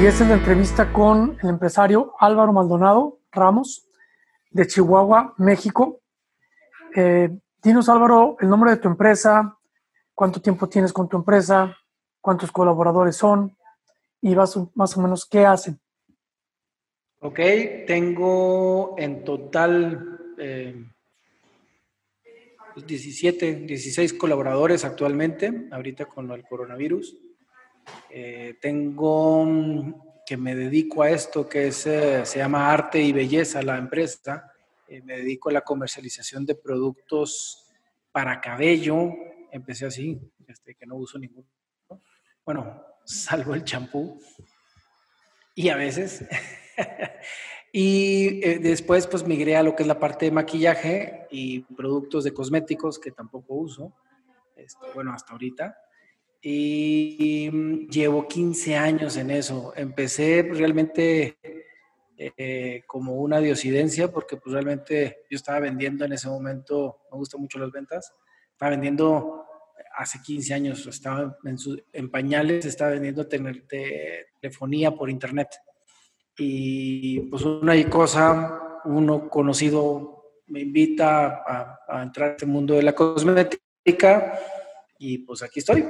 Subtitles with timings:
[0.00, 3.86] y esta es la entrevista con el empresario Álvaro Maldonado Ramos
[4.50, 6.00] de Chihuahua, México.
[6.96, 7.28] Eh,
[7.62, 9.58] dinos Álvaro el nombre de tu empresa,
[10.14, 11.76] cuánto tiempo tienes con tu empresa,
[12.22, 13.54] cuántos colaboradores son
[14.22, 15.78] y más o menos qué hacen.
[17.18, 17.38] Ok,
[17.86, 20.82] tengo en total eh,
[22.86, 27.18] 17, 16 colaboradores actualmente, ahorita con el coronavirus.
[28.10, 29.94] Eh, tengo mm,
[30.26, 34.52] que me dedico a esto que es, eh, se llama Arte y Belleza, la empresa.
[34.88, 37.68] Eh, me dedico a la comercialización de productos
[38.10, 39.12] para cabello.
[39.52, 41.46] Empecé así, este, que no uso ninguno.
[42.44, 44.20] Bueno, salvo el champú.
[45.54, 46.24] Y a veces.
[47.72, 52.32] y después pues migré a lo que es la parte de maquillaje y productos de
[52.32, 53.92] cosméticos que tampoco uso.
[54.56, 55.76] Este, bueno, hasta ahorita
[56.42, 59.72] y mm, llevo 15 años en eso.
[59.76, 61.38] Empecé realmente
[62.16, 67.40] eh, como una diosidencia porque pues realmente yo estaba vendiendo en ese momento, me gustan
[67.40, 68.12] mucho las ventas,
[68.52, 69.46] estaba vendiendo
[69.96, 71.56] hace 15 años, estaba en,
[71.92, 75.48] en pañales, estaba vendiendo telefonía por internet.
[76.36, 82.82] Y pues una cosa, uno conocido me invita a, a entrar a este mundo de
[82.82, 84.38] la cosmética
[84.98, 85.84] y pues aquí estoy.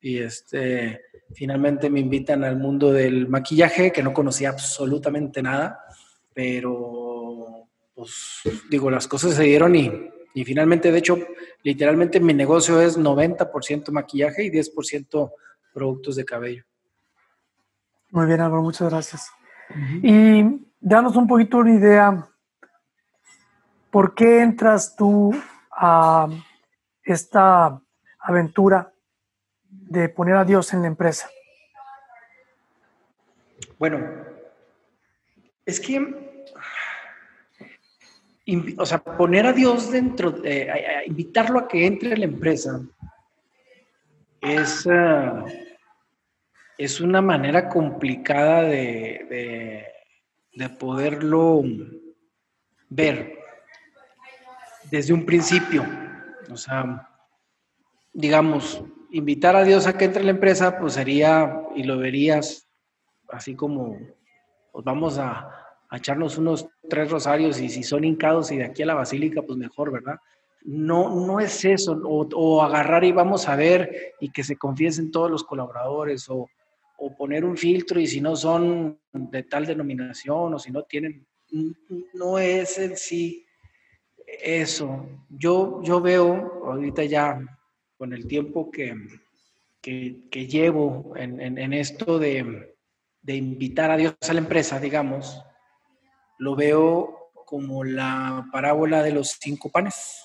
[0.00, 5.80] Y este, finalmente me invitan al mundo del maquillaje, que no conocía absolutamente nada,
[6.32, 8.40] pero pues
[8.70, 9.90] digo, las cosas se dieron y,
[10.34, 11.18] y finalmente, de hecho,
[11.62, 15.32] literalmente mi negocio es 90% maquillaje y 10%
[15.72, 16.64] productos de cabello.
[18.10, 19.30] Muy bien, Álvaro, muchas gracias.
[20.02, 20.44] Y
[20.80, 22.28] danos un poquito una idea,
[23.90, 25.34] ¿por qué entras tú
[25.70, 26.28] a
[27.02, 27.80] esta
[28.20, 28.93] aventura
[29.82, 31.28] de poner a Dios en la empresa?
[33.78, 34.00] Bueno,
[35.66, 35.98] es que,
[38.78, 42.80] o sea, poner a Dios dentro, de, invitarlo a que entre en la empresa,
[44.40, 45.44] es, ah,
[46.76, 49.86] es una manera complicada de,
[50.54, 51.62] de poderlo
[52.88, 53.38] ver
[54.90, 55.84] desde un principio.
[56.50, 57.08] O sea,
[58.12, 58.82] digamos,
[59.14, 62.68] invitar a Dios a que entre en la empresa, pues sería, y lo verías
[63.28, 63.96] así como,
[64.72, 65.60] pues vamos a,
[65.92, 69.56] echarnos unos tres rosarios y si son hincados y de aquí a la basílica, pues
[69.56, 70.16] mejor, ¿verdad?
[70.64, 75.30] No, no es eso, o, agarrar y vamos a ver y que se confiesen todos
[75.30, 76.48] los colaboradores, o,
[76.98, 81.24] o poner un filtro y si no son de tal denominación o si no tienen,
[82.14, 83.46] no es en sí
[84.26, 85.06] eso.
[85.28, 87.40] Yo, yo veo, ahorita ya
[88.04, 88.94] con el tiempo que,
[89.80, 92.76] que, llevo en, esto de,
[93.22, 95.42] de, invitar a Dios a la empresa, digamos,
[96.36, 100.22] lo veo como la parábola de los cinco panes.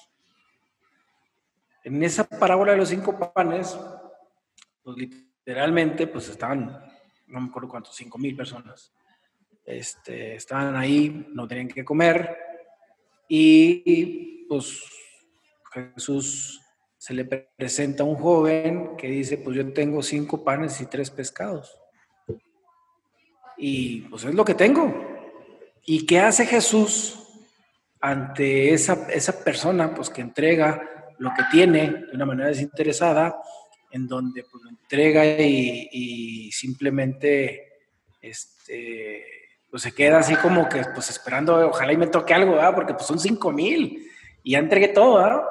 [1.86, 3.80] En esa parábola de los cinco panes,
[4.84, 6.86] pues literalmente, pues estaban,
[7.28, 8.92] no me acuerdo cuántos, cinco mil personas.
[9.64, 12.38] Este, estaban ahí, no tenían que comer
[13.30, 14.84] y pues
[15.72, 16.60] Jesús
[17.00, 21.10] se le presenta a un joven que dice, pues yo tengo cinco panes y tres
[21.10, 21.80] pescados.
[23.58, 24.94] Y pues es lo que tengo.
[25.86, 27.26] ¿Y qué hace Jesús
[28.02, 33.42] ante esa, esa persona pues que entrega lo que tiene de una manera desinteresada,
[33.92, 37.80] en donde pues lo entrega y, simplemente
[38.22, 39.24] este,
[39.72, 43.06] pues se queda así como que pues esperando, ojalá y me toque algo, porque pues
[43.06, 44.06] son cinco mil
[44.44, 45.44] y ya entregué todo, ¿verdad?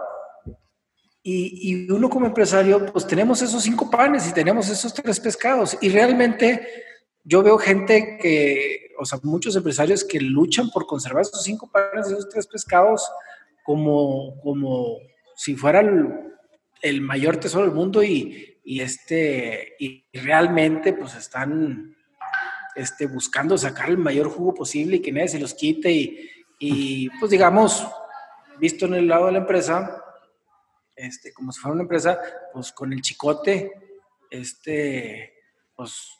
[1.31, 5.77] Y, uno como empresario, pues tenemos esos cinco panes y tenemos esos tres pescados.
[5.83, 6.67] Y realmente
[7.23, 12.09] yo veo gente que, o sea, muchos empresarios que luchan por conservar esos cinco panes
[12.09, 13.11] y esos tres pescados
[13.63, 14.97] como, como
[15.37, 15.81] si fuera
[16.81, 21.95] el, mayor tesoro del mundo y, este, y realmente pues están
[22.75, 27.11] este, buscando sacar el mayor jugo posible y que nadie se los quite y, y
[27.21, 27.87] pues digamos,
[28.59, 30.05] visto en el lado de la empresa,
[30.99, 32.21] este, como si fuera una empresa,
[32.53, 33.73] pues con el chicote,
[34.31, 35.35] este,
[35.75, 36.11] pues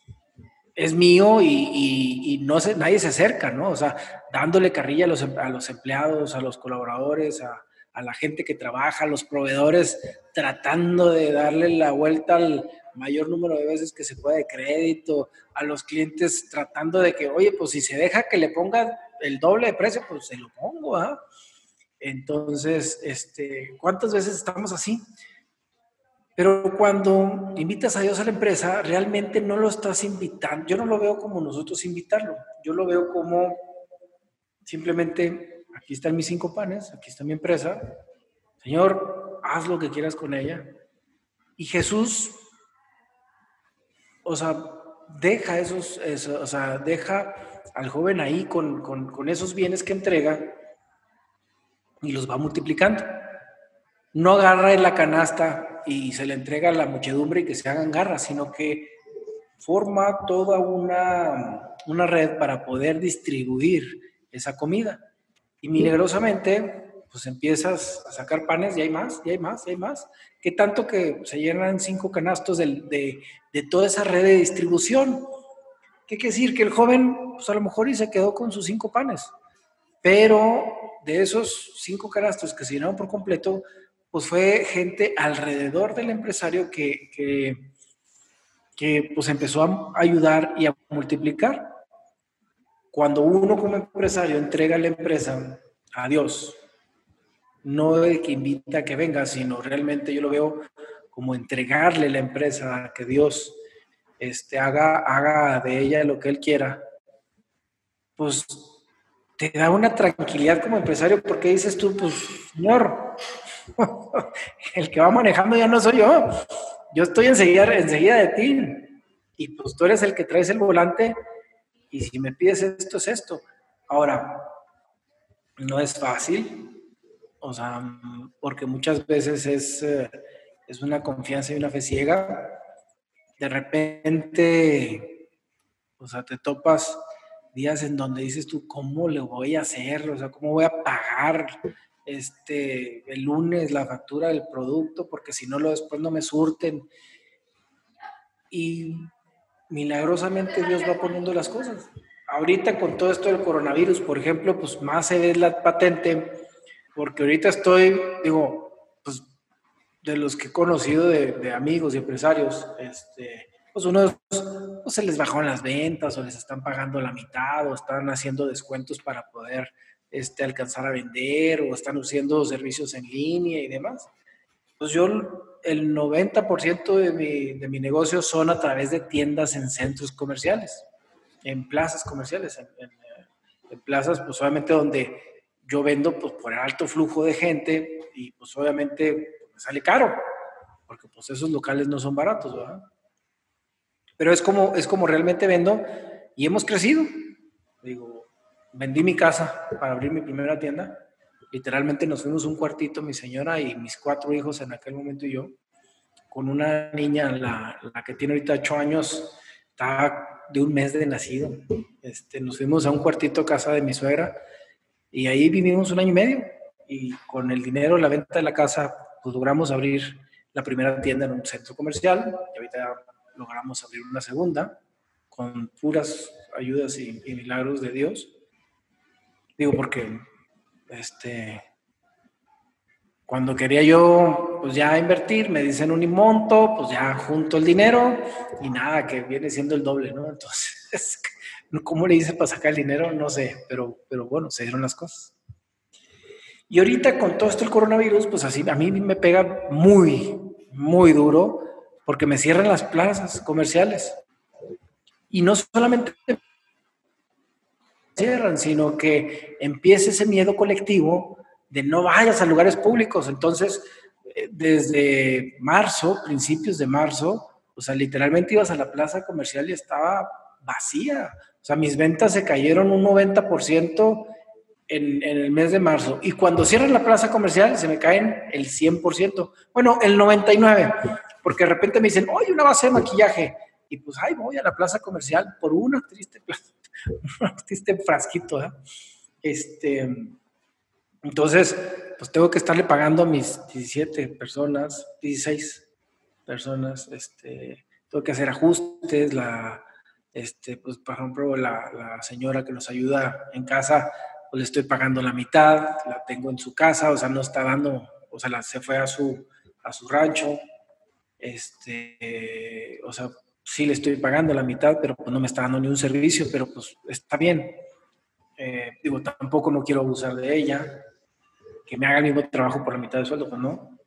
[0.75, 3.71] es mío y, no se, nadie se acerca, ¿no?
[3.71, 3.97] O sea,
[4.33, 8.55] dándole carrilla a los, a los empleados, a los colaboradores, a, a, la gente que
[8.55, 10.01] trabaja, a los proveedores,
[10.33, 15.31] tratando de darle la vuelta al mayor número de veces que se puede de crédito,
[15.55, 19.41] a los clientes tratando de que, oye, pues si se deja que le ponga el
[19.41, 21.21] doble de precio, pues se lo pongo, ¿ah?
[22.01, 25.03] Entonces, este, ¿cuántas veces estamos así?
[26.37, 30.67] Pero cuando invitas a Dios a la empresa, realmente no lo estás invitando.
[30.67, 32.37] Yo no lo veo como nosotros invitarlo.
[32.63, 33.57] Yo lo veo como
[34.65, 37.81] simplemente, aquí están mis cinco panes, aquí está mi empresa.
[38.63, 40.65] Señor, haz lo que quieras con ella.
[41.57, 42.31] Y Jesús,
[44.23, 44.63] o sea,
[45.21, 45.99] deja esos,
[46.29, 47.35] o sea, deja
[47.75, 50.55] al joven ahí con, con esos bienes que entrega
[52.03, 53.05] y los va multiplicando.
[54.13, 57.69] No agarra en la canasta y se le entrega a la muchedumbre y que se
[57.69, 58.89] hagan garras, sino que
[59.59, 64.01] forma toda una, una red para poder distribuir
[64.31, 65.01] esa comida.
[65.61, 69.77] Y milagrosamente, pues empiezas a sacar panes y hay más, y hay más, y hay
[69.77, 70.07] más.
[70.41, 73.21] Que tanto que se llenan cinco canastos de,
[73.53, 75.27] de, toda esa red de distribución.
[76.07, 76.55] ¿Qué quiere decir?
[76.55, 79.29] Que el joven, pues a lo mejor y se quedó con sus cinco panes.
[80.01, 80.78] Pero
[81.09, 83.63] de esos cinco canastos que se llenaron por completo,
[84.11, 87.11] pues fue gente alrededor del empresario que,
[88.77, 91.67] que, pues empezó a ayudar y a multiplicar.
[92.91, 95.59] Cuando uno como empresario entrega la empresa
[95.95, 96.55] a Dios,
[97.65, 100.61] no de que invita a que venga, sino realmente yo lo veo
[101.09, 103.55] como entregarle la empresa a que Dios
[104.19, 106.83] este, haga, haga de ella lo que Él quiera,
[108.15, 108.47] pues
[109.39, 112.13] te da una tranquilidad como empresario porque dices tú, pues,
[112.53, 113.17] Señor,
[114.75, 116.29] el que va manejando ya no soy yo.
[116.93, 118.61] Yo estoy enseguida, enseguida de ti.
[119.37, 121.15] Y pues tú eres el que traes el volante.
[121.89, 123.41] Y si me pides esto, es esto.
[123.87, 124.43] Ahora,
[125.59, 126.93] no es fácil.
[127.39, 127.81] O sea,
[128.41, 130.11] porque muchas veces es, eh,
[130.67, 132.61] es una confianza y una fe ciega.
[133.39, 135.31] De repente,
[135.99, 136.99] o sea, te topas
[137.55, 140.11] días en donde dices tú, ¿cómo le voy a hacer?
[140.11, 141.47] O sea, ¿cómo voy a pagar?
[142.09, 146.89] este, el lunes la factura del producto, porque si no, lo después no me surten.
[148.51, 148.95] Y
[149.69, 151.91] milagrosamente Dios va poniendo las cosas.
[152.29, 156.33] Ahorita con todo esto del coronavirus, por ejemplo, pues más se ve la patente,
[156.95, 158.73] porque ahorita estoy, digo,
[159.05, 159.23] pues
[160.03, 164.17] de los que he conocido de, amigos y empresarios, este, pues unos
[164.83, 168.49] pues se les bajaron las ventas o les están pagando la mitad o están haciendo
[168.49, 169.69] descuentos para poder
[170.11, 174.09] este, alcanzar a vender o están usando servicios en línea y demás.
[174.81, 175.07] Pues yo,
[175.63, 180.85] el 90% de mi, de mi negocio son a través de tiendas en centros comerciales,
[181.45, 185.23] en plazas comerciales, en, plazas pues obviamente donde
[185.71, 189.13] yo vendo pues por alto flujo de gente y pues obviamente
[189.55, 190.13] me sale caro,
[190.85, 192.83] porque pues esos locales no son baratos, ¿verdad?
[194.19, 195.83] Pero es como, es como realmente vendo
[196.37, 197.05] y hemos crecido.
[197.83, 198.27] Digo,
[198.75, 200.99] vendí mi casa para abrir mi primera tienda.
[201.53, 205.33] Literalmente nos fuimos un cuartito, mi señora y mis cuatro hijos en aquel momento y
[205.33, 205.49] yo,
[206.29, 209.39] con una niña, la, la que tiene ahorita ocho años,
[209.71, 211.57] está de un mes de nacido.
[212.03, 214.37] Este, nos fuimos a un cuartito casa de mi suegra
[215.11, 216.45] y ahí vivimos un año y medio.
[216.89, 220.19] Y con el dinero, la venta de la casa, pues logramos abrir
[220.53, 222.79] la primera tienda en un centro comercial y ahorita
[223.39, 224.81] logramos abrir una segunda
[225.29, 228.29] con puras ayudas y milagros de Dios.
[229.57, 230.21] Digo, porque
[230.89, 231.63] este,
[233.29, 238.17] cuando quería yo, pues ya invertir, me dicen un monto, pues ya junto el dinero
[238.63, 240.29] y nada, que viene siendo el doble, ¿no?
[240.31, 241.21] Entonces,
[241.85, 243.13] ¿cómo le hice para sacar el dinero?
[243.13, 245.35] No sé, pero, pero bueno, se dieron las cosas.
[246.71, 250.41] Y ahorita con todo esto el coronavirus, pues así a mí me pega muy,
[250.73, 251.68] muy duro
[252.09, 254.15] porque me cierran las plazas comerciales.
[255.29, 256.15] Y no solamente
[258.17, 261.37] cierran, sino que empieza ese miedo colectivo
[261.69, 263.29] de no vayas a lugares públicos.
[263.29, 263.83] Entonces,
[264.35, 267.47] eh, desde marzo, principios de marzo,
[267.77, 270.31] o sea, literalmente ibas a la plaza comercial y estaba
[270.63, 271.31] vacía.
[271.61, 274.27] O sea, mis ventas se cayeron un 90%
[274.89, 276.21] en, en, el mes de marzo.
[276.23, 279.53] Y cuando cierran la plaza comercial, se me caen el 100%.
[279.75, 283.57] Bueno, el 99%, porque de repente me dicen, oye, una base de maquillaje.
[283.89, 286.73] Y pues, ay, voy a la plaza comercial por una triste plaza
[287.69, 288.71] este frasquito, ¿eh?
[289.43, 290.01] Este,
[291.23, 291.77] entonces,
[292.19, 295.89] pues tengo que estarle pagando a mis 17 personas, 16
[296.45, 299.85] personas, este, tengo que hacer ajustes, la,
[300.33, 304.11] este, pues por ejemplo, la, la señora que nos ayuda en casa,
[304.51, 307.63] pues le estoy pagando la mitad, la tengo en su casa, o sea, no está
[307.63, 309.47] dando, o sea, la, se fue a su,
[309.85, 310.59] a su rancho,
[311.39, 313.31] este, o sea,
[313.63, 316.47] sí le estoy pagando la mitad, pero pues no me está dando ni un servicio,
[316.51, 317.71] pero pues está bien.
[318.57, 321.05] Eh, digo, tampoco no quiero abusar de ella,
[321.87, 323.99] que me haga el mismo trabajo por la mitad de sueldo, pues no.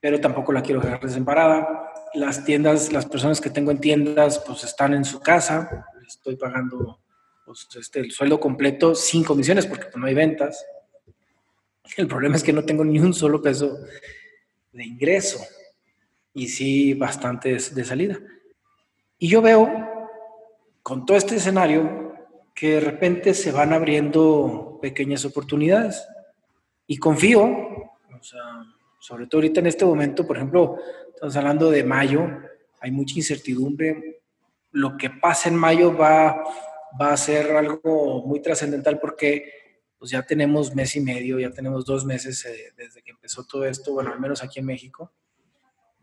[0.00, 1.92] pero tampoco la quiero dejar desemparada.
[2.14, 7.00] Las tiendas, las personas que tengo en tiendas, pues están en su casa, estoy pagando
[7.44, 10.64] pues, este, el sueldo completo sin comisiones porque pues, no hay ventas.
[11.96, 13.78] El problema es que no tengo ni un solo peso
[14.72, 15.38] de ingreso
[16.34, 18.18] y sí bastantes de salida.
[19.18, 19.70] Y yo veo
[20.82, 22.14] con todo este escenario
[22.54, 26.06] que de repente se van abriendo pequeñas oportunidades.
[26.86, 28.42] Y confío, o sea,
[28.98, 30.76] sobre todo ahorita en este momento, por ejemplo,
[31.14, 32.26] estamos hablando de mayo,
[32.80, 34.22] hay mucha incertidumbre,
[34.72, 36.42] lo que pasa en mayo va,
[37.00, 39.62] va a ser algo muy trascendental porque
[39.98, 43.64] pues ya tenemos mes y medio, ya tenemos dos meses eh, desde que empezó todo
[43.64, 45.12] esto, bueno, al menos aquí en México,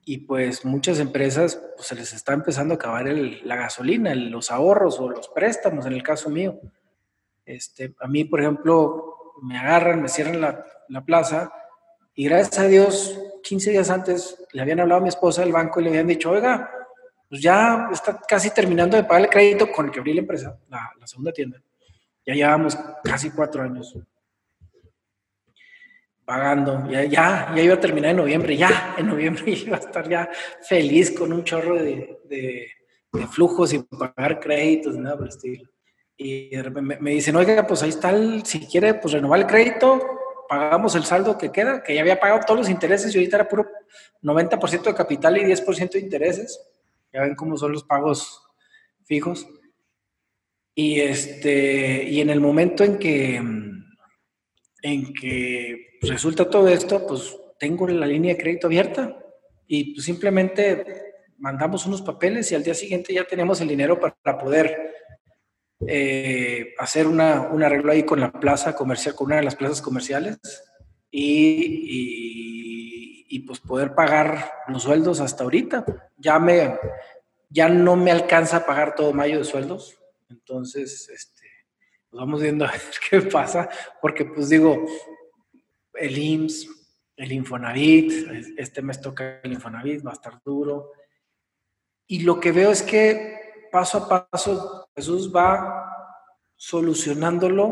[0.09, 4.99] y pues muchas empresas pues, se les está empezando a acabar la gasolina, los ahorros
[4.99, 6.59] o los préstamos, en el caso mío.
[7.45, 11.53] Este, a mí, por ejemplo, me agarran, me cierran la, la plaza
[12.15, 15.79] y gracias a Dios, 15 días antes le habían hablado a mi esposa del banco
[15.79, 16.71] y le habían dicho, oiga,
[17.29, 20.57] pues ya está casi terminando de pagar el crédito con el que abrí la empresa,
[20.69, 21.61] la segunda tienda.
[22.25, 23.95] Ya llevamos casi cuatro años
[26.29, 26.87] pagando.
[26.91, 30.29] Ya, ya, ya iba a terminar en noviembre, ya, en noviembre iba a estar ya
[30.61, 32.69] feliz con un chorro de,
[33.31, 35.67] flujos y pagar créditos, nada por el estilo.
[36.15, 39.99] Y me, me, dicen, oiga, pues ahí está, si quiere, pues renovar el crédito,
[40.47, 43.49] pagamos el saldo que queda, que ya había pagado todos los intereses y ahorita era
[43.49, 43.65] puro
[44.21, 46.61] 90% de capital y 10% de intereses.
[47.11, 48.43] Ya ven cómo son los pagos
[49.05, 49.47] fijos.
[50.75, 53.37] Y, este, y en el momento en que,
[54.83, 59.17] en que resulta todo esto, pues tengo la línea de crédito abierta
[59.67, 64.37] y pues simplemente mandamos unos papeles y al día siguiente ya tenemos el dinero para,
[64.37, 64.95] poder
[65.87, 69.81] eh, hacer una, un arreglo ahí con la plaza comercial, con una de las plazas
[69.81, 70.37] comerciales
[71.11, 72.05] y,
[73.29, 75.85] y, pues poder pagar los sueldos hasta ahorita.
[76.17, 76.77] Ya, me,
[77.49, 79.97] ya no me alcanza a pagar todo mayo de sueldos,
[80.29, 81.47] entonces, este,
[82.09, 83.69] pues vamos viendo a ver qué pasa,
[84.01, 84.85] porque pues digo,
[85.93, 86.67] el IMSS,
[87.17, 88.11] el Infonavit,
[88.57, 90.91] este mes toca el Infonavit, va a estar duro.
[92.07, 95.85] Y lo que veo es que paso a paso Jesús va
[96.55, 97.67] solucionándolo,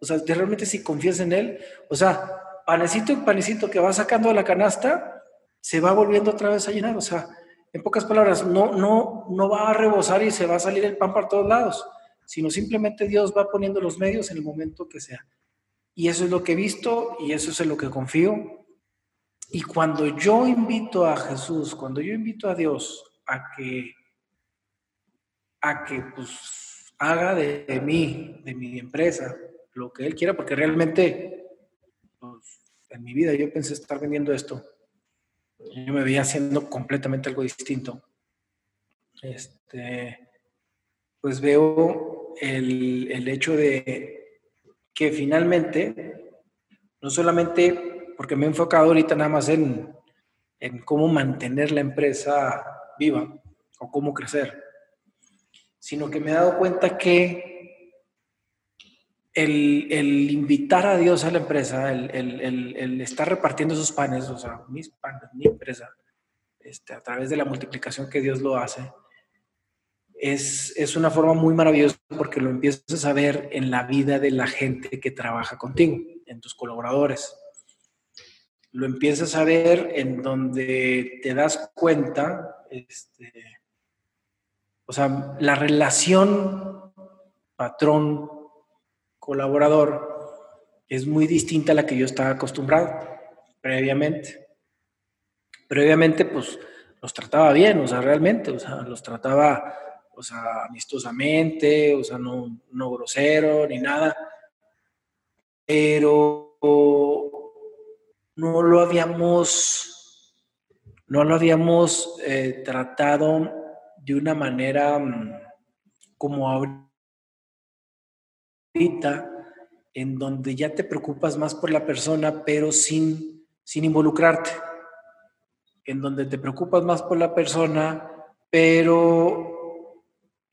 [0.00, 1.58] o sea, realmente si confías en Él,
[1.88, 2.32] o sea,
[2.66, 5.22] panecito y panecito que va sacando de la canasta,
[5.60, 7.28] se va volviendo otra vez a llenar, o sea,
[7.72, 10.96] en pocas palabras, no, no, no va a rebosar y se va a salir el
[10.96, 11.86] pan por todos lados,
[12.24, 15.26] sino simplemente Dios va poniendo los medios en el momento que sea.
[15.98, 18.66] Y eso es lo que he visto y eso es en lo que confío.
[19.48, 23.94] Y cuando yo invito a Jesús, cuando yo invito a Dios a que,
[25.62, 29.34] a que pues, haga de, mí, de mi empresa,
[29.72, 31.46] lo que Él quiera, porque realmente
[32.18, 32.60] pues,
[32.90, 34.62] en mi vida yo pensé estar vendiendo esto.
[35.58, 38.02] Yo me veía haciendo completamente algo distinto.
[39.22, 40.28] Este,
[41.22, 44.25] pues veo el, el hecho de
[44.96, 46.32] que finalmente,
[47.02, 49.94] no solamente porque me he enfocado ahorita nada más en,
[50.58, 52.64] en cómo mantener la empresa
[52.98, 53.38] viva
[53.78, 54.64] o cómo crecer,
[55.78, 57.92] sino que me he dado cuenta que
[59.34, 64.30] el, el invitar a Dios a la empresa, el, el, el, estar repartiendo esos panes,
[64.30, 65.90] o sea, mis panes, mi empresa,
[66.58, 68.90] este, a través de la multiplicación que Dios lo hace,
[70.18, 74.46] es, una forma muy maravillosa porque lo empiezas a ver en la vida de la
[74.46, 77.36] gente que trabaja contigo, en tus colaboradores.
[78.72, 83.32] Lo empiezas a ver en donde te das cuenta, este,
[84.86, 86.92] o sea, la relación
[87.56, 90.16] patrón-colaborador
[90.88, 93.00] es muy distinta a la que yo estaba acostumbrado
[93.60, 94.46] previamente.
[95.68, 96.58] Previamente, pues,
[97.02, 99.85] los trataba bien, o sea, realmente, o sea, los trataba
[100.16, 104.16] o sea, amistosamente, o sea, no, no grosero ni nada,
[105.66, 106.56] pero
[108.36, 110.34] no lo habíamos,
[111.08, 113.52] no lo habíamos eh, tratado
[113.98, 115.38] de una manera mm,
[116.16, 116.88] como ahorita,
[119.92, 124.50] en donde ya te preocupas más por la persona, pero sin, sin involucrarte,
[125.84, 128.10] en donde te preocupas más por la persona,
[128.50, 129.55] pero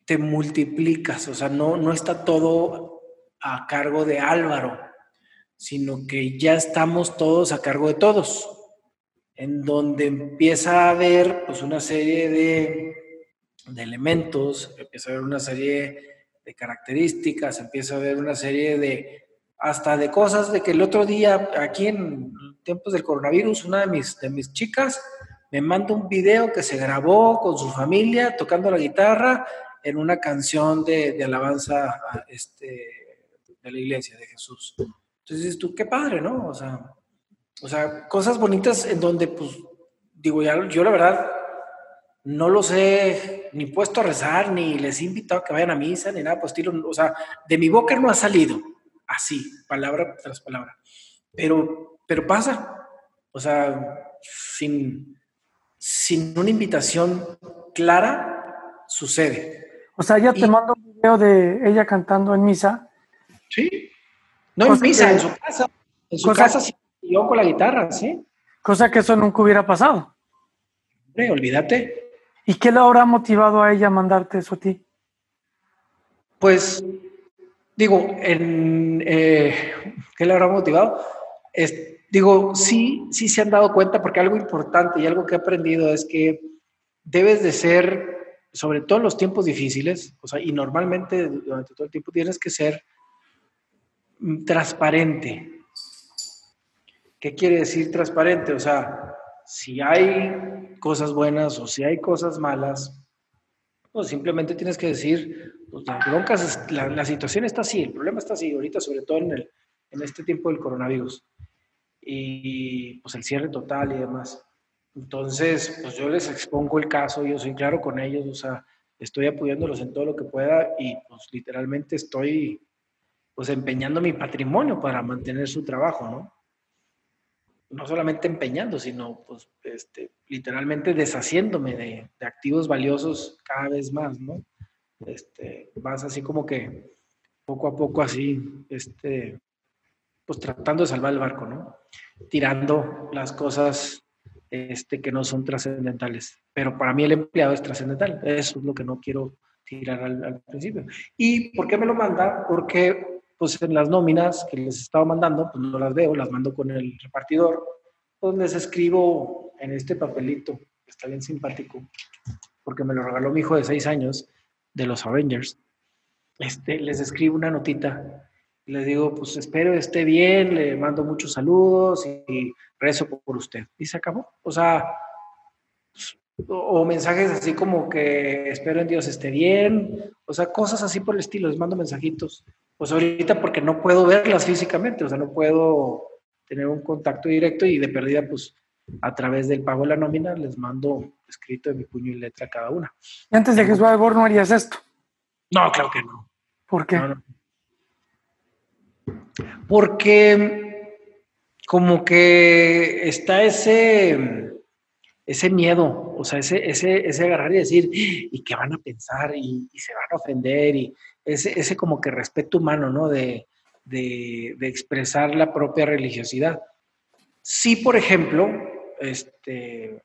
[0.06, 3.02] te multiplicas, o sea, no, no está todo
[3.42, 4.80] a cargo de Álvaro,
[5.56, 8.50] sino que ya estamos todos a cargo de todos,
[9.36, 12.96] en donde empieza a haber pues una serie de,
[13.68, 16.00] de elementos, empieza a haber una serie
[16.46, 19.24] de características, empieza a haber una serie de,
[19.58, 22.34] hasta de cosas de que el otro día aquí en
[22.64, 25.02] tiempos del coronavirus, una de mis, de mis chicas
[25.52, 29.46] me manda un video que se grabó con su familia tocando la guitarra
[29.84, 33.04] en una canción de, de alabanza este,
[33.62, 34.76] de la iglesia de Jesús.
[35.20, 36.48] Entonces tú, qué padre, ¿no?
[36.48, 36.94] O sea,
[37.62, 39.58] o sea, cosas bonitas en donde, pues,
[40.14, 41.32] digo, ya, yo la verdad
[42.26, 45.76] no los he ni puesto a rezar, ni les he invitado a que vayan a
[45.76, 46.74] misa, ni nada por estilo.
[46.88, 47.14] O sea,
[47.48, 48.60] de mi boca no ha salido
[49.08, 50.78] así, palabra tras palabra.
[51.32, 52.88] Pero, pero pasa.
[53.32, 55.20] O sea, sin,
[55.78, 57.38] sin una invitación
[57.74, 59.73] clara, sucede.
[59.96, 62.90] O sea, ya te mando un video de ella cantando en misa.
[63.50, 63.92] Sí.
[64.56, 65.68] No en misa, en su casa.
[66.10, 68.26] En su casa sí, yo con la guitarra, sí.
[68.62, 70.16] Cosa que eso nunca hubiera pasado.
[71.08, 72.12] Hombre, olvídate.
[72.46, 74.86] ¿Y qué le habrá motivado a ella a mandarte eso a ti?
[76.40, 76.84] Pues,
[77.76, 79.74] digo, en, eh,
[80.18, 81.00] ¿qué le habrá motivado?
[82.10, 85.94] digo, sí, sí se han dado cuenta, porque algo importante y algo que he aprendido
[85.94, 86.42] es que
[87.04, 88.23] debes de ser,
[88.54, 92.38] sobre todo en los tiempos difíciles, o sea, y normalmente durante todo el tiempo tienes
[92.38, 92.84] que ser
[94.20, 95.60] mm, transparente.
[97.20, 98.54] ¿Qué quiere decir transparente?
[98.54, 103.02] O sea, si hay cosas buenas o si hay cosas malas,
[103.92, 105.84] pues simplemente tienes que decir, pues
[106.70, 109.50] la situación está así, el problema está así, ahorita sobre todo en, el,
[109.92, 111.26] en este tiempo del coronavirus
[112.02, 114.44] y pues el cierre total y demás.
[114.96, 118.66] Entonces, pues yo les expongo el caso, yo soy claro con ellos, o sea,
[119.00, 122.62] estoy apoyándolos en todo lo que pueda y pues literalmente estoy
[123.34, 126.34] pues empeñando mi patrimonio para mantener su trabajo, ¿no?
[127.72, 134.20] No solamente empeñando, sino pues este, literalmente deshaciéndome de, de activos valiosos cada vez más,
[134.20, 134.44] ¿no?
[135.08, 136.94] Este, vas así como que
[137.46, 139.40] poco a poco así, este,
[140.26, 141.76] pues tratando de salvar el barco, ¿no?
[142.30, 144.03] Tirando las cosas
[144.54, 146.40] este, que no son trascendentales.
[146.54, 148.22] Pero para mí el empleado es trascendental.
[148.24, 150.86] Eso es lo que no quiero tirar al, principio.
[151.18, 152.46] ¿Y por qué me lo manda?
[152.48, 156.54] Porque pues en las nóminas que les estaba mandando, pues no las veo, las mando
[156.54, 157.66] con el repartidor,
[158.20, 161.90] pues les escribo en este papelito, está bien simpático,
[162.64, 164.30] porque me lo regaló mi hijo de seis años,
[164.72, 165.58] de los Avengers.
[166.38, 168.30] Este, les escribo una notita
[168.66, 173.66] le digo, pues espero esté bien, le mando muchos saludos y rezo por usted.
[173.78, 174.28] Y se acabó.
[174.42, 174.86] O sea,
[176.48, 181.16] o mensajes así como que espero en Dios esté bien, o sea, cosas así por
[181.16, 182.44] el estilo, les mando mensajitos.
[182.78, 186.08] Pues ahorita porque no puedo verlas físicamente, o sea, no puedo
[186.48, 188.56] tener un contacto directo y de perdida, pues
[189.02, 192.50] a través del pago de la nómina les mando escrito de mi puño y letra
[192.50, 192.94] cada una.
[193.32, 194.78] ¿Y antes de Jesús Albor no harías esto?
[195.52, 196.30] No, claro que no.
[196.68, 197.00] ¿Por qué?
[199.68, 200.98] Porque
[201.68, 204.52] como que está ese,
[205.26, 209.34] ese miedo, o sea, ese, ese, ese agarrar y decir, ¿y qué van a pensar?
[209.36, 210.94] Y, se van a ofender, y
[211.26, 213.08] ese, ese como que respeto humano, ¿no?
[213.08, 213.48] De,
[213.86, 216.62] de, de, expresar la propia religiosidad.
[217.42, 218.50] Sí, por ejemplo,
[219.00, 220.02] este,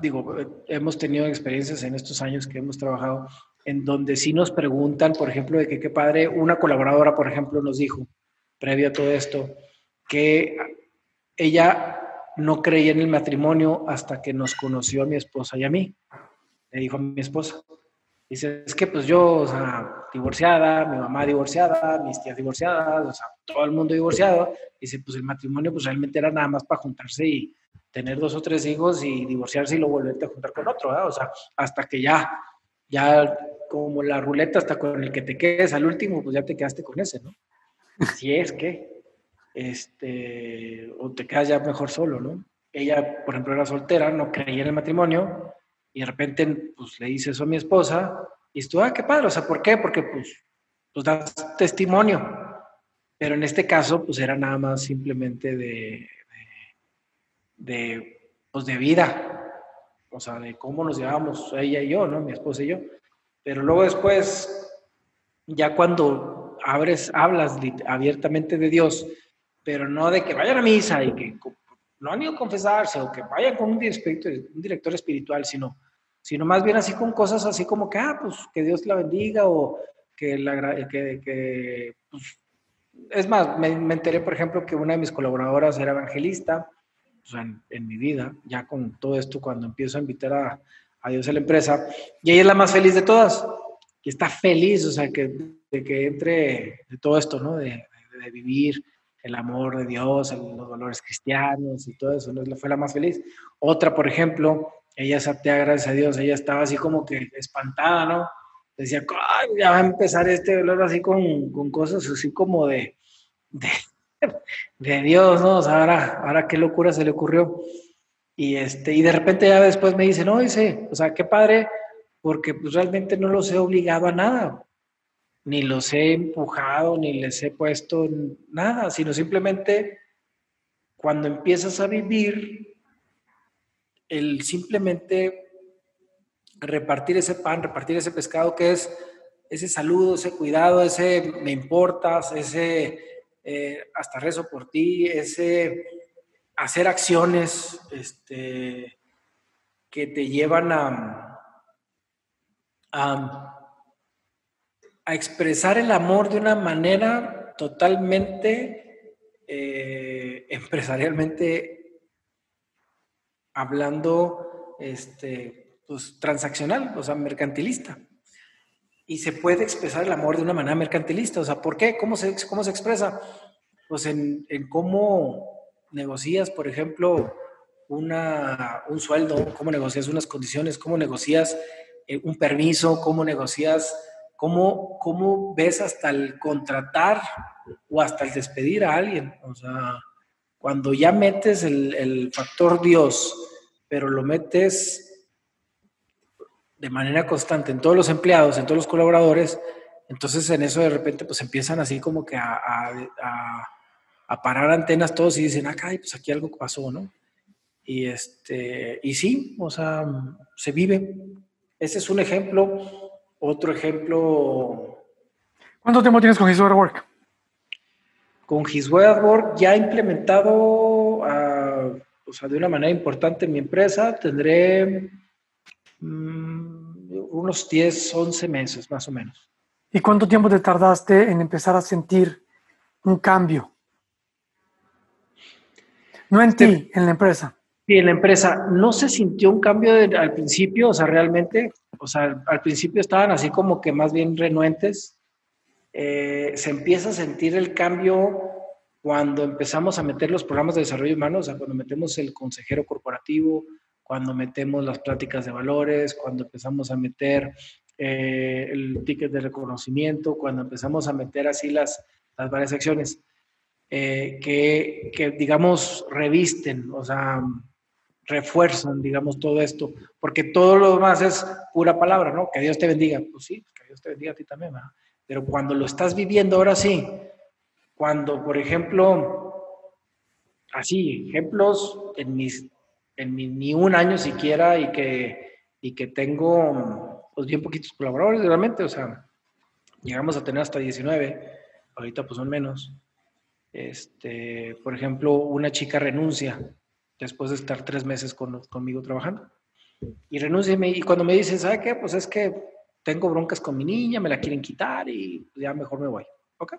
[0.00, 0.36] digo,
[0.68, 3.28] hemos tenido experiencias en estos años que hemos trabajado
[3.64, 7.62] en donde sí nos preguntan, por ejemplo, de que qué padre, una colaboradora, por ejemplo,
[7.62, 8.06] nos dijo,
[8.58, 9.56] previo a todo esto,
[10.08, 10.56] que
[11.36, 12.00] ella
[12.36, 15.94] no creía en el matrimonio hasta que nos conoció a mi esposa y a mí.
[16.70, 17.56] Le dijo a mi esposa.
[18.28, 23.12] Dice, es que pues yo, o sea, divorciada, mi mamá divorciada, mis tías divorciadas, o
[23.12, 24.54] sea, todo el mundo divorciado.
[24.80, 27.54] Dice, pues el matrimonio pues realmente era nada más para juntarse y
[27.90, 31.06] tener dos o tres hijos y divorciarse y luego volverte a juntar con otro, ¿verdad?
[31.06, 32.28] O sea, hasta que ya,
[32.88, 33.36] ya
[33.68, 36.82] como la ruleta, hasta con el que te quedes al último, pues ya te quedaste
[36.82, 37.34] con ese, ¿no?
[38.16, 39.02] si es que,
[39.54, 42.44] este, o te quedas ya mejor solo, ¿no?
[42.72, 45.54] Ella, por ejemplo, era soltera, no creía en el matrimonio,
[45.92, 48.16] y de repente, pues, le dice eso a mi esposa,
[48.52, 49.76] y estuvo, ah, qué padre, o sea, ¿por qué?
[49.78, 50.44] Porque, pues,
[50.92, 52.20] pues das testimonio,
[53.16, 56.08] pero en este caso, pues, era nada más simplemente de,
[57.56, 59.33] de, pues, de vida,
[60.14, 62.20] o sea, de cómo nos llevábamos ella y yo, ¿no?
[62.20, 62.78] Mi esposa y yo.
[63.42, 64.70] Pero luego después,
[65.46, 69.06] ya cuando abres, hablas abiertamente de Dios,
[69.64, 71.36] pero no de que vayan a misa y que
[71.98, 75.78] no han ido a confesarse o que vayan con un director, espiritual, sino,
[76.20, 79.48] sino más bien así con cosas así como que, ah, pues que Dios la bendiga
[79.48, 79.78] o
[80.14, 82.40] que, la, que, pues,
[83.10, 86.70] es más, me, enteré, por ejemplo, que una de mis colaboradoras era evangelista,
[87.24, 90.60] o sea, en, en, mi vida, ya con todo esto, cuando empiezo a invitar a,
[91.00, 91.86] a Dios a la empresa,
[92.22, 93.46] y ella es la más feliz de todas,
[94.02, 95.34] y está feliz, o sea, que,
[95.70, 97.56] de que entre de todo esto, ¿no?
[97.56, 97.70] De,
[98.22, 98.82] de, vivir
[99.22, 102.42] el amor de Dios, los valores cristianos y todo eso, ¿no?
[102.56, 103.20] fue la más feliz.
[103.58, 108.06] Otra, por ejemplo, ella es atea, gracias a Dios, ella estaba así como que espantada,
[108.06, 108.28] ¿no?
[108.76, 109.04] Decía,
[109.58, 112.96] ya va a empezar este dolor así con, con cosas así como de,
[113.50, 113.68] de,
[114.78, 115.58] de, Dios, ¿no?
[115.58, 117.60] O sea, ahora, ahora qué locura se le ocurrió.
[118.36, 121.68] Y, este, y de repente ya después me dice, no, dice, o sea, qué padre,
[122.20, 124.64] porque pues realmente no los he obligado a nada
[125.44, 128.08] ni los he empujado, ni les he puesto
[128.48, 129.98] nada, sino simplemente
[130.96, 132.74] cuando empiezas a vivir,
[134.08, 135.48] el simplemente
[136.60, 138.90] repartir ese pan, repartir ese pescado, que es
[139.50, 142.98] ese saludo, ese cuidado, ese me importas, ese
[143.44, 145.84] eh, hasta rezo por ti, ese
[146.56, 148.98] hacer acciones este,
[149.90, 151.40] que te llevan a,
[152.92, 158.84] a expresar el amor de una manera totalmente
[159.46, 162.00] eh, empresarialmente
[163.54, 167.98] hablando este, pues, transaccional, o sea, mercantilista.
[169.06, 171.40] Y se puede expresar el amor de una manera mercantilista.
[171.40, 171.96] O sea, ¿por qué?
[171.98, 173.20] ¿Cómo se, cómo se expresa?
[173.88, 175.60] Pues en, cómo
[175.92, 177.34] negocias, por ejemplo,
[177.88, 181.56] una, un sueldo, cómo negocias unas condiciones, cómo negocias
[182.06, 183.94] eh, un permiso, cómo negocias
[184.36, 187.22] ¿Cómo, ¿Cómo ves hasta el contratar
[187.88, 189.32] o hasta el despedir a alguien?
[189.42, 190.00] O sea,
[190.58, 193.34] cuando ya metes el, factor Dios,
[193.88, 195.13] pero lo metes
[196.84, 199.58] de manera constante en todos los empleados, en todos los colaboradores,
[200.06, 202.60] entonces en eso de repente pues empiezan así como que a,
[204.28, 207.10] a, parar antenas todos y dicen, ah, pues aquí algo pasó, ¿no?
[207.84, 210.04] Y, este, y sí, o sea,
[210.56, 211.14] se vive.
[211.78, 213.14] Ese es un ejemplo
[213.46, 214.98] otro ejemplo.
[215.80, 217.02] ¿Cuánto tiempo tienes con His Work?
[218.44, 221.92] Con His Work ya implementado ah,
[222.26, 224.14] o sea, de una manera importante en mi empresa.
[224.14, 225.10] Tendré
[226.00, 226.73] mm,
[227.38, 229.50] unos 10, 11 meses más o menos.
[229.90, 232.44] ¿Y cuánto tiempo te tardaste en empezar a sentir
[233.04, 233.70] un cambio?
[236.30, 237.56] No en ti, en la empresa.
[237.86, 238.66] Sí, en la empresa.
[238.70, 243.30] No se sintió un cambio al principio, o sea, realmente o sea, al principio estaban
[243.30, 245.18] así como que más bien renuentes.
[245.92, 248.42] Eh, se empieza a sentir el cambio
[249.00, 252.84] cuando empezamos a meter los programas de desarrollo humano, o sea, cuando metemos el consejero
[252.84, 253.64] corporativo,
[254.04, 257.52] cuando metemos las pláticas de valores, cuando empezamos a meter
[257.98, 262.04] eh, el ticket de reconocimiento, cuando empezamos a meter así las,
[262.36, 263.18] las varias acciones
[263.90, 267.42] eh, que, que, digamos, revisten, o sea,
[268.26, 272.48] refuerzan, digamos, todo esto, porque todo lo demás es pura palabra, ¿no?
[272.52, 273.20] Que Dios te bendiga.
[273.32, 274.90] Pues sí, que Dios te bendiga a ti también, ¿verdad?
[275.26, 277.06] Pero cuando lo estás viviendo ahora sí,
[277.94, 279.54] cuando, por ejemplo,
[280.72, 282.66] así, ejemplos en mis,
[283.16, 288.82] en ni un año siquiera y que, y que tengo, pues bien poquitos colaboradores realmente,
[288.82, 289.28] o sea,
[290.02, 291.50] llegamos a tener hasta 19,
[291.96, 292.92] ahorita pues son menos.
[293.72, 296.58] Este, por ejemplo, una chica renuncia
[297.18, 299.50] después de estar tres meses conmigo trabajando.
[300.28, 301.94] Y renuncia y, cuando me dice, ¿sabe qué?
[301.94, 302.54] Pues es que
[303.02, 306.24] tengo broncas con mi niña, me la quieren quitar y ya mejor me voy.
[306.58, 306.74] ¿Ok?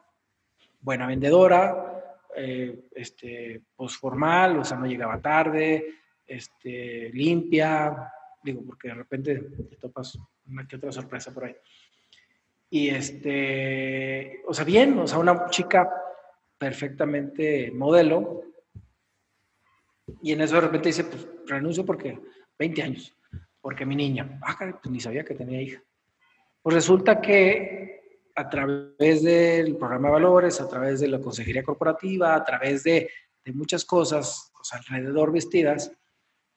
[0.80, 5.86] Buena vendedora, eh, este, pues formal, o sea, no llegaba tarde,
[6.26, 8.12] este, limpia,
[8.44, 9.36] digo, porque de repente
[9.70, 11.56] te topas una que otra sorpresa por ahí.
[12.70, 15.90] Y este, o sea, bien, o sea, una chica
[16.58, 18.44] perfectamente modelo,
[20.22, 22.20] y en eso de repente dice, pues renuncio porque
[22.58, 23.16] 20 años,
[23.62, 25.84] porque mi niña, ah, pues ni sabía que tenía hija.
[26.62, 32.36] Pues resulta que a través del programa de valores, a través de la consejería corporativa,
[32.36, 33.10] a través de,
[33.44, 35.92] de muchas cosas pues, alrededor vestidas,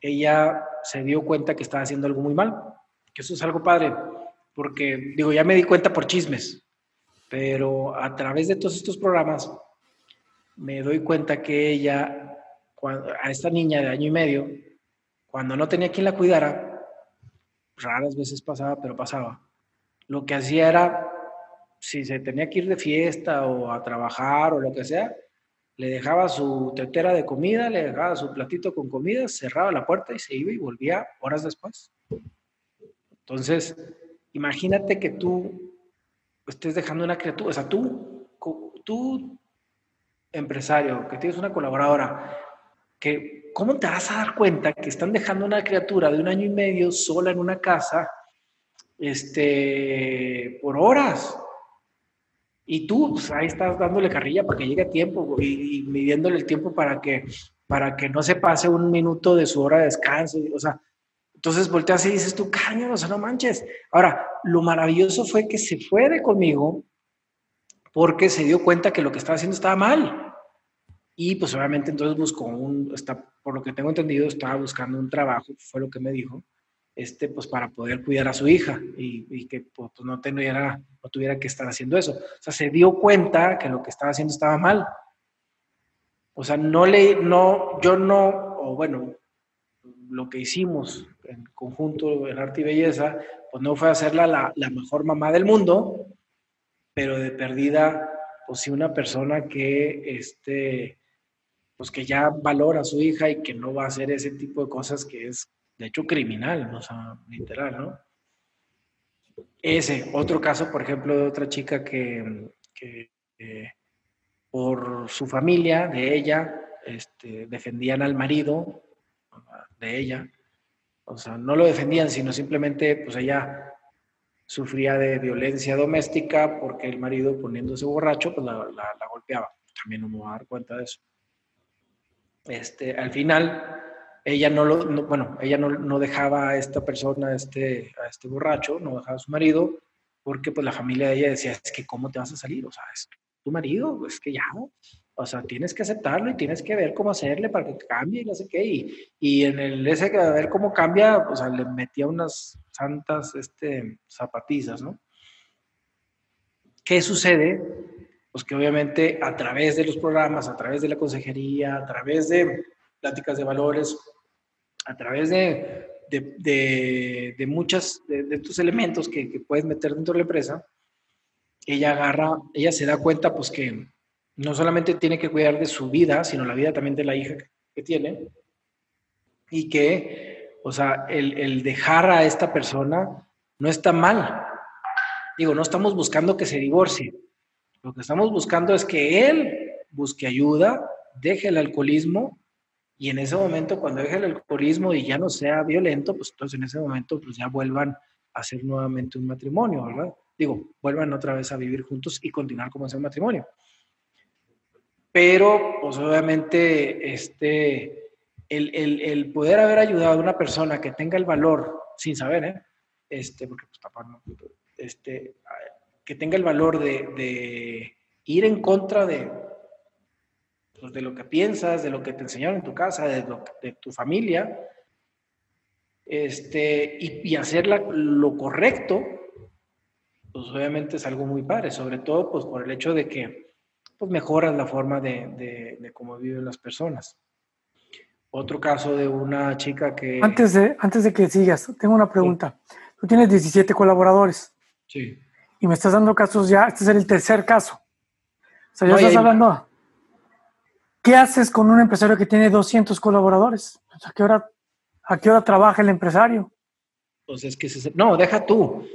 [0.00, 2.54] ella se dio cuenta que estaba haciendo algo muy mal,
[3.12, 3.94] que eso es algo padre,
[4.54, 6.64] porque digo, ya me di cuenta por chismes,
[7.28, 9.50] pero a través de todos estos programas
[10.56, 12.24] me doy cuenta que ella
[13.22, 14.48] a esta niña de año y medio,
[15.26, 16.86] cuando no tenía quien la cuidara,
[17.76, 19.40] raras veces pasaba, pero pasaba,
[20.06, 21.12] lo que hacía era,
[21.80, 25.14] si se tenía que ir de fiesta o a trabajar o lo que sea,
[25.78, 30.12] le dejaba su tetera de comida, le dejaba su platito con comida, cerraba la puerta
[30.12, 31.92] y se iba y volvía horas después.
[33.10, 33.76] Entonces,
[34.32, 35.72] imagínate que tú
[36.48, 38.28] estés dejando una criatura, o sea, tú,
[38.84, 39.38] tú
[40.32, 42.36] empresario, que tienes una colaboradora,
[42.98, 46.44] que ¿cómo te vas a dar cuenta que están dejando una criatura de un año
[46.44, 48.10] y medio sola en una casa
[48.98, 51.38] este, por horas?
[52.70, 56.44] Y tú, pues ahí estás dándole carrilla para que llegue a tiempo y, midiéndole el
[56.44, 57.24] tiempo para que,
[57.66, 60.38] para que no se pase un minuto de su hora de descanso.
[60.54, 60.78] O sea,
[61.32, 63.64] entonces volteas y dices tú, caño, o sea, no manches.
[63.90, 66.84] Ahora, lo maravilloso fue que se fue de conmigo
[67.94, 70.34] porque se dio cuenta que lo que estaba haciendo estaba mal.
[71.16, 75.08] Y pues obviamente entonces buscó un, está, por lo que tengo entendido, estaba buscando un
[75.08, 76.44] trabajo, fue lo que me dijo,
[76.98, 81.38] este, pues para poder cuidar a su hija y, que pues, no, tuviera, no tuviera
[81.38, 82.10] que estar haciendo eso.
[82.10, 84.84] O sea, se dio cuenta que lo que estaba haciendo estaba mal.
[86.34, 89.14] O sea, no le, no, yo no, o bueno,
[90.10, 93.16] lo que hicimos en conjunto en arte y belleza,
[93.52, 96.04] pues no fue hacerla la, la mejor mamá del mundo,
[96.94, 98.10] pero de perdida,
[98.48, 100.98] pues sí una persona que, este,
[101.76, 104.64] pues que ya valora a su hija y que no va a hacer ese tipo
[104.64, 107.98] de cosas que es de hecho criminal, o sea, literal, ¿no?
[109.62, 112.50] Ese, otro caso, por ejemplo, de otra chica que,
[113.38, 113.72] eh,
[114.50, 118.82] por su familia, de ella, este, defendían al marido
[119.78, 120.28] de ella,
[121.04, 123.72] o sea, no lo defendían, sino simplemente, pues ella
[124.44, 128.54] sufría de violencia doméstica porque el marido poniéndose borracho, pues la,
[129.10, 129.48] golpeaba.
[129.82, 131.00] También uno va a dar cuenta de eso.
[132.44, 133.82] Este, al final,
[134.32, 138.78] ella no lo, bueno, ella no, dejaba a esta persona, a este, a este borracho,
[138.78, 139.78] no dejaba a su marido,
[140.22, 142.70] porque pues la familia de ella decía, es que cómo te vas a salir, o
[142.70, 143.08] sea, es
[143.42, 144.42] tu marido, es que ya,
[145.14, 148.24] o sea, tienes que aceptarlo y tienes que ver cómo hacerle para que cambie y
[148.26, 151.64] no sé qué, y, y en el ese de ver cómo cambia, o sea, le
[151.64, 154.98] metía unas santas este, zapatizas, ¿no?
[156.84, 157.62] ¿Qué sucede?
[158.30, 162.28] Pues que obviamente a través de los programas, a través de la consejería, a través
[162.28, 162.64] de
[163.00, 163.96] pláticas de valores,
[164.88, 170.20] a través de, de, de, muchas de, estos elementos que, que, puedes meter dentro de
[170.20, 170.66] la empresa,
[171.66, 173.86] ella agarra, ella se da cuenta pues que
[174.36, 177.36] no solamente tiene que cuidar de su vida, sino la vida también de la hija
[177.74, 178.28] que tiene,
[179.50, 184.42] y que, o sea, el, el dejar a esta persona no está mal.
[185.36, 187.14] Digo, no estamos buscando que se divorcie.
[187.82, 190.82] Lo que estamos buscando es que él busque ayuda,
[191.20, 192.38] deje el alcoholismo
[193.00, 196.58] y en ese momento, cuando deje el alcoholismo y ya no sea violento, pues entonces
[196.58, 200.12] en ese momento pues ya vuelvan a hacer nuevamente un matrimonio, ¿verdad?
[200.36, 203.46] Digo, vuelvan otra vez a vivir juntos y continuar como ese matrimonio.
[205.12, 208.10] Pero, pues obviamente, este,
[208.48, 212.44] el, el, el, poder haber ayudado a una persona que tenga el valor, sin saber,
[212.44, 212.62] ¿eh?
[213.08, 215.36] Este, porque pues este,
[216.04, 219.30] que tenga el valor de ir en contra de,
[220.80, 223.24] pues, de lo que piensas, de lo que te enseñaron en tu casa, de,
[223.62, 224.58] de tu familia,
[226.06, 229.02] este, y, y hacer lo correcto,
[230.32, 233.52] pues obviamente es algo muy padre, sobre todo pues por el hecho de que
[233.98, 237.18] pues mejoras la forma de, de, cómo viven las personas.
[238.30, 240.20] Otro caso de una chica que...
[240.22, 242.58] Antes de, antes de que sigas, tengo una pregunta.
[243.00, 244.54] Tú tienes 17 colaboradores.
[244.86, 245.18] Sí.
[245.58, 247.74] Y me estás dando casos ya, este es el tercer caso.
[247.74, 249.67] O sea, ya estás hablando
[251.08, 253.80] ¿Qué haces con un empresario que tiene 200 colaboradores?
[254.04, 254.46] ¿A qué hora,
[255.04, 256.52] a qué hora trabaja el empresario?
[257.24, 258.86] Pues es que no, deja tú.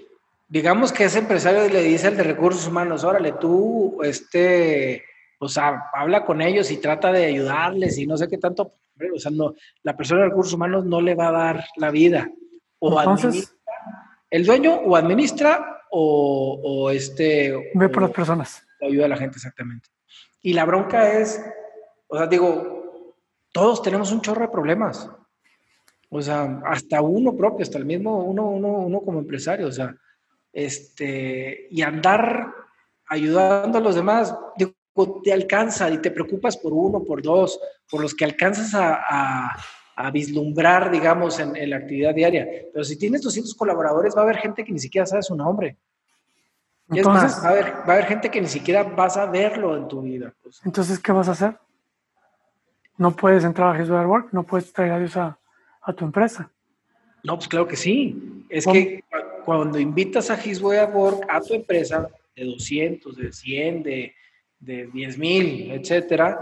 [0.48, 5.04] Digamos que ese empresario le dice al de recursos humanos, órale, tú, este,
[5.40, 8.76] o sea, habla con ellos y trata de ayudarles y no sé qué tanto,
[9.12, 12.30] o sea, no, la persona de recursos humanos no le va a dar la vida.
[12.78, 13.58] O Entonces,
[14.30, 17.72] el dueño o administra o, o este...
[17.74, 18.64] Ve por las personas.
[18.80, 19.90] ayuda a la gente, exactamente.
[20.44, 21.44] Y la bronca es
[22.14, 23.10] o sea, digo,
[23.52, 25.10] todos tenemos un chorro de problemas.
[26.10, 29.66] O sea, hasta uno propio, hasta el mismo uno, uno, uno como empresario.
[29.66, 29.96] O sea,
[30.52, 32.54] este, y andar
[33.08, 34.76] ayudando a los demás, digo,
[35.24, 39.50] te alcanza y te preocupas por uno, por dos, por los que alcanzas a,
[39.96, 42.48] a, vislumbrar, digamos, en, en, la actividad diaria.
[42.72, 45.78] Pero si tienes 200 colaboradores, va a haber gente que ni siquiera sabe su nombre.
[46.90, 49.88] Entonces, va, a haber, va a haber gente que ni siquiera vas a verlo en
[49.88, 50.32] tu vida.
[50.64, 51.58] Entonces, ¿qué vas a hacer?
[53.04, 55.38] No puedes entrar a His Work, no puedes traer a Dios a,
[55.94, 56.50] tu empresa.
[57.22, 58.46] No, pues claro que sí.
[58.50, 59.04] Es que
[59.44, 64.16] cuando invitas a His Work a tu empresa de 200, de 100, de,
[64.58, 66.40] de 10 mil, etcétera,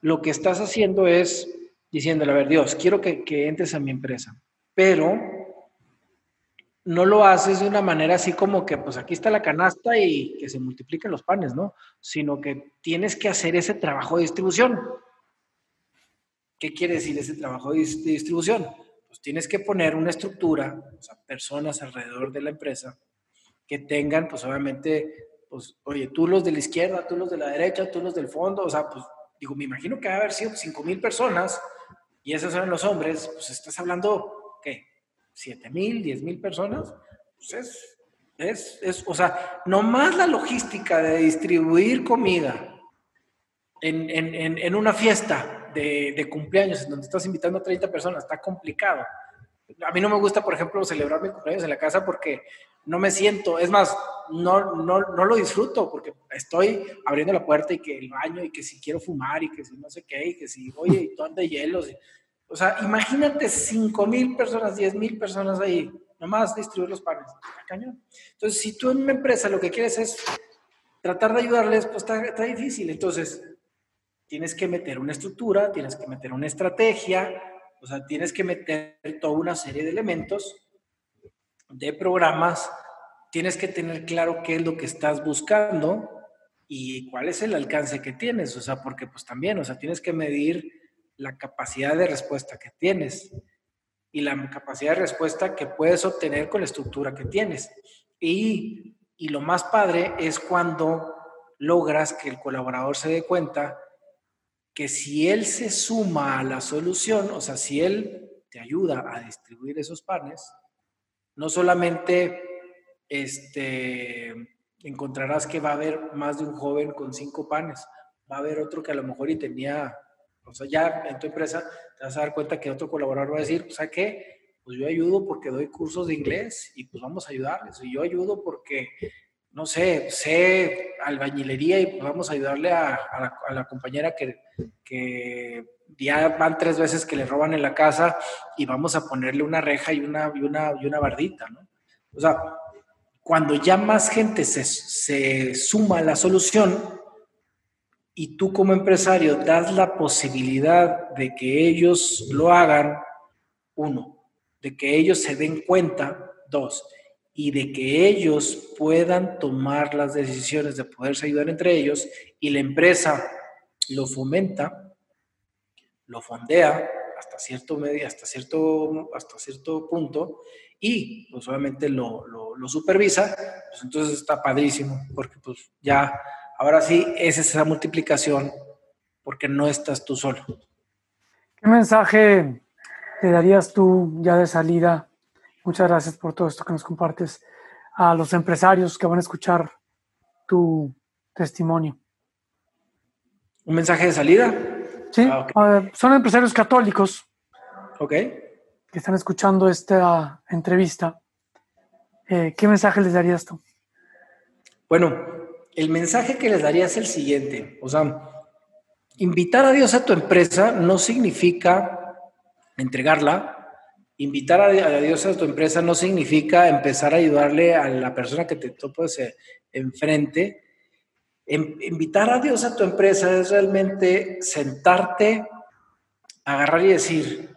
[0.00, 1.48] lo que estás haciendo es
[1.92, 4.34] diciéndole, a ver, Dios, quiero que, que entres a mi empresa,
[4.74, 5.20] pero
[6.84, 10.36] no lo haces de una manera así como que, pues aquí está la canasta y
[10.36, 11.74] que se multipliquen los panes, ¿no?
[12.00, 14.80] Sino que tienes que hacer ese trabajo de distribución.
[16.62, 18.64] ¿Qué quiere decir ese trabajo de distribución?
[19.08, 22.96] Pues tienes que poner una estructura, o sea, personas alrededor de la empresa
[23.66, 27.48] que tengan, pues obviamente, pues, oye, tú los de la izquierda, tú los de la
[27.48, 29.04] derecha, tú los del fondo, o sea, pues,
[29.40, 31.60] digo, me imagino que va a haber sido 5 mil personas
[32.22, 34.86] y esos eran los hombres, pues estás hablando, ¿qué?
[35.34, 36.94] ¿7 mil, 10 mil personas?
[37.38, 37.98] Pues es,
[38.38, 42.80] es, es, o sea, nomás la logística de distribuir comida
[43.80, 48.24] en, en, en una fiesta de, de, cumpleaños en donde estás invitando a 30 personas
[48.24, 49.04] está complicado.
[49.86, 52.42] A mí no me gusta, por ejemplo, celebrar mi cumpleaños en la casa porque
[52.84, 53.96] no me siento, es más,
[54.30, 58.50] no, no, no lo disfruto porque estoy abriendo la puerta y que el baño y
[58.50, 61.14] que si quiero fumar y que si no sé qué y que si, oye, y
[61.16, 61.88] todo de hielos.
[62.48, 67.26] o sea, imagínate 5 mil personas, 10 mil personas ahí, nomás distribuir los panes.
[67.68, 68.02] Cañón.
[68.32, 70.22] Entonces, si tú en una empresa lo que quieres es
[71.00, 72.90] tratar de ayudarles, pues está, está difícil.
[72.90, 73.42] Entonces,
[74.32, 77.38] tienes que meter una estructura, tienes que meter una estrategia,
[77.82, 80.56] o sea, tienes que meter toda una serie de elementos
[81.68, 82.72] de programas,
[83.30, 86.08] tienes que tener claro qué es lo que estás buscando
[86.66, 90.00] y cuál es el alcance que tienes, o sea, porque pues también, o sea, tienes
[90.00, 90.66] que medir
[91.18, 93.36] la capacidad de respuesta que tienes
[94.12, 97.70] y la capacidad de respuesta que puedes obtener con la estructura que tienes.
[98.18, 101.16] Y, y lo más padre es cuando
[101.58, 103.76] logras que el colaborador se dé cuenta
[104.74, 109.20] que si él se suma a la solución, o sea, si él te ayuda a
[109.20, 110.50] distribuir esos panes,
[111.36, 112.42] no solamente
[113.08, 114.34] este,
[114.82, 117.84] encontrarás que va a haber más de un joven con cinco panes,
[118.30, 119.96] va a haber otro que a lo mejor y tenía,
[120.44, 121.62] o sea, ya en tu empresa
[121.98, 124.78] te vas a dar cuenta que otro colaborador va a decir, o sea, que pues
[124.78, 128.42] yo ayudo porque doy cursos de inglés y pues vamos a ayudarles, y yo ayudo
[128.42, 128.88] porque,
[129.52, 132.98] no sé, sé albañilería y vamos a ayudarle a,
[133.50, 135.64] la, compañera que,
[135.98, 138.18] ya van tres veces que le roban en la casa
[138.56, 141.60] y vamos a ponerle una reja y una, y una, y una bardita, ¿no?
[142.14, 142.36] O sea,
[143.20, 147.00] cuando ya más gente se suma a la solución
[148.14, 152.98] y tú como empresario das la posibilidad de que ellos lo hagan,
[153.74, 154.22] uno,
[154.60, 156.84] de que ellos se den cuenta, dos,
[157.34, 162.60] y de que ellos puedan tomar las decisiones de poderse ayudar entre ellos y la
[162.60, 163.30] empresa
[163.88, 164.92] lo fomenta,
[166.06, 170.40] lo fondea hasta cierto medio, hasta cierto, hasta cierto punto
[170.84, 173.36] y pues obviamente lo, lo, supervisa,
[173.70, 176.12] pues entonces está padrísimo, porque pues ya,
[176.58, 178.50] ahora sí, es esa multiplicación,
[179.22, 180.44] porque no estás tú solo.
[181.56, 182.62] ¿Qué mensaje
[183.20, 185.08] te darías tú ya de salida?
[185.64, 187.42] Muchas gracias por todo esto que nos compartes
[187.94, 189.70] a los empresarios que van a escuchar
[190.46, 190.94] tu
[191.34, 191.98] testimonio.
[193.64, 194.54] ¿Un mensaje de salida?
[195.12, 197.24] Sí, ah, son empresarios católicos.
[197.98, 198.10] Ok.
[198.10, 201.20] Que están escuchando esta entrevista.
[202.28, 203.62] Eh, ¿Qué mensaje les darías tú?
[204.88, 205.14] Bueno,
[205.74, 207.78] el mensaje que les daría es el siguiente.
[207.82, 208.20] O sea,
[209.16, 212.16] invitar a Dios a tu empresa no significa
[212.76, 213.61] entregarla.
[214.18, 218.56] Invitar a Dios a tu empresa no significa empezar a ayudarle a la persona que
[218.56, 219.18] te topas
[219.72, 220.62] enfrente
[221.46, 225.46] invitar a Dios a tu empresa es realmente sentarte,
[226.44, 227.56] agarrar y decir,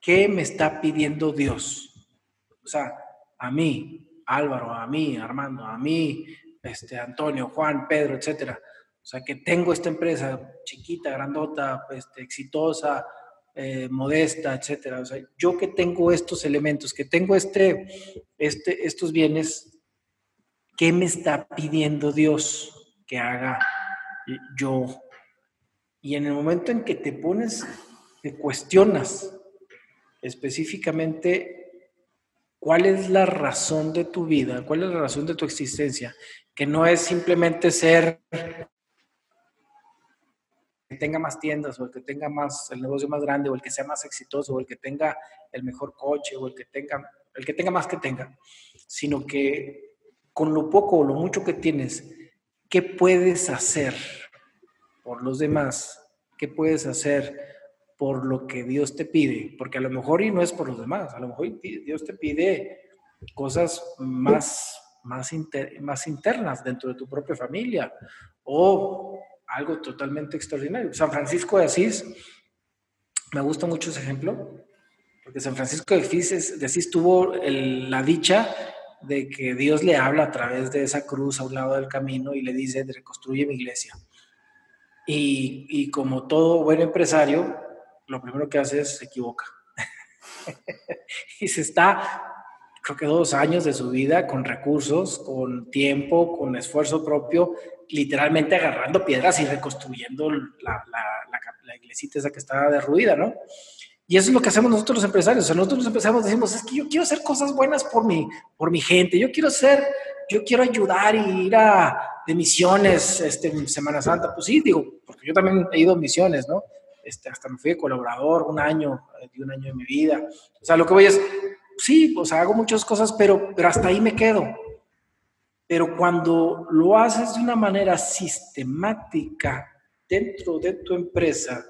[0.00, 2.08] ¿qué me está pidiendo Dios?
[2.62, 2.94] O sea,
[3.38, 6.26] a mí, Álvaro, a mí, Armando, a mí,
[6.62, 8.58] este, Antonio, Juan, Pedro, etcétera.
[9.02, 13.04] O sea, que tengo esta empresa chiquita, grandota, este, exitosa,
[13.54, 15.00] eh, modesta, etcétera.
[15.00, 17.86] O sea, yo que tengo estos elementos, que tengo este,
[18.38, 19.80] este, estos bienes,
[20.76, 22.74] ¿qué me está pidiendo Dios?
[23.06, 23.58] que haga
[24.58, 24.86] yo.
[26.00, 27.66] Y en el momento en que te pones,
[28.22, 29.34] te cuestionas
[30.20, 31.90] específicamente
[32.58, 36.14] cuál es la razón de tu vida, cuál es la razón de tu existencia,
[36.54, 38.20] que no es simplemente ser
[40.94, 43.70] tenga más tiendas o el que tenga más el negocio más grande o el que
[43.70, 45.16] sea más exitoso o el que tenga
[45.52, 48.38] el mejor coche o el que tenga el que tenga más que tenga,
[48.86, 49.96] sino que
[50.32, 52.04] con lo poco o lo mucho que tienes
[52.74, 53.94] ¿qué puedes hacer
[55.04, 56.00] por los demás?
[56.36, 57.38] ¿Qué puedes hacer
[57.96, 59.54] por lo que Dios te pide?
[59.56, 62.14] Porque a lo mejor y no es por los demás, a lo mejor Dios te
[62.14, 62.80] pide
[63.32, 65.30] cosas más, más,
[65.80, 67.92] más internas dentro de tu propia familia
[68.42, 69.13] o
[69.46, 70.92] algo totalmente extraordinario.
[70.94, 72.04] San Francisco de Asís,
[73.32, 74.64] me gusta mucho ese ejemplo,
[75.22, 78.54] porque San Francisco de Asís, tuvo la dicha
[79.02, 82.34] de que Dios le habla a través de esa cruz a un lado del camino
[82.34, 83.94] y le dice, reconstruye mi iglesia.
[85.06, 87.56] Y, como todo buen empresario,
[88.06, 89.44] lo primero que hace es se equivoca.
[91.40, 92.33] y se está
[92.84, 97.54] creo que dos años de su vida con recursos, con tiempo, con esfuerzo propio,
[97.88, 101.02] literalmente agarrando piedras y reconstruyendo la, la,
[101.64, 103.34] la, iglesita esa que estaba derruida, ¿no?
[104.06, 105.44] Y eso es lo que hacemos nosotros los empresarios.
[105.44, 108.28] O sea, nosotros los empresarios decimos, es que yo quiero hacer cosas buenas por mi,
[108.56, 109.82] por mi gente, yo quiero ser,
[110.28, 114.34] yo quiero ayudar y ir a de misiones este, Semana Santa.
[114.34, 116.62] Pues sí, digo, porque yo también he ido a misiones, ¿no?
[117.02, 120.22] Este, hasta me fui de colaborador un año, eh, de un año de mi vida.
[120.60, 121.18] O sea, lo que voy es,
[121.78, 124.44] sí, o sea, hago muchas cosas, pero, pero hasta ahí me quedo.
[125.66, 129.70] Pero cuando lo haces de una manera sistemática
[130.08, 131.64] dentro de tu empresa,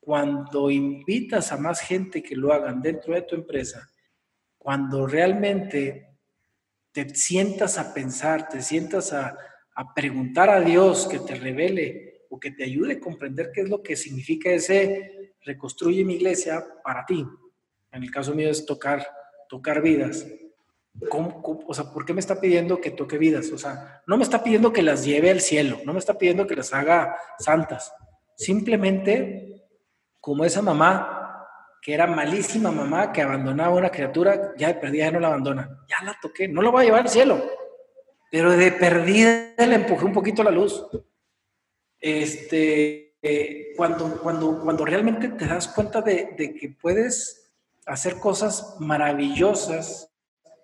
[0.00, 3.88] cuando invitas a más gente que lo hagan dentro de tu empresa,
[4.58, 6.18] cuando realmente
[6.90, 9.38] te sientas a pensar, te sientas a,
[9.74, 13.68] a preguntar a Dios que te revele o que te ayude a comprender qué es
[13.68, 17.24] lo que significa ese reconstruye mi iglesia para ti.
[17.90, 19.06] En el caso mío es tocar,
[19.52, 20.26] tocar vidas.
[21.10, 23.52] o sea, ¿por qué me está pidiendo que toque vidas?
[23.52, 26.46] O sea, no me está pidiendo que las lleve al cielo, no me está pidiendo
[26.46, 27.92] que las haga santas.
[28.34, 29.66] Simplemente,
[30.20, 31.46] como esa mamá,
[31.82, 35.28] que era malísima mamá, que abandonaba a una criatura, ya de perdida ya no la
[35.28, 35.84] abandona.
[35.86, 37.44] Ya la toqué, no la voy a llevar al cielo,
[38.30, 40.86] pero de perdida le empujé un poquito la luz.
[42.00, 47.41] Este, eh, cuando, cuando, cuando realmente te das cuenta de, de, que puedes
[47.86, 50.10] hacer cosas maravillosas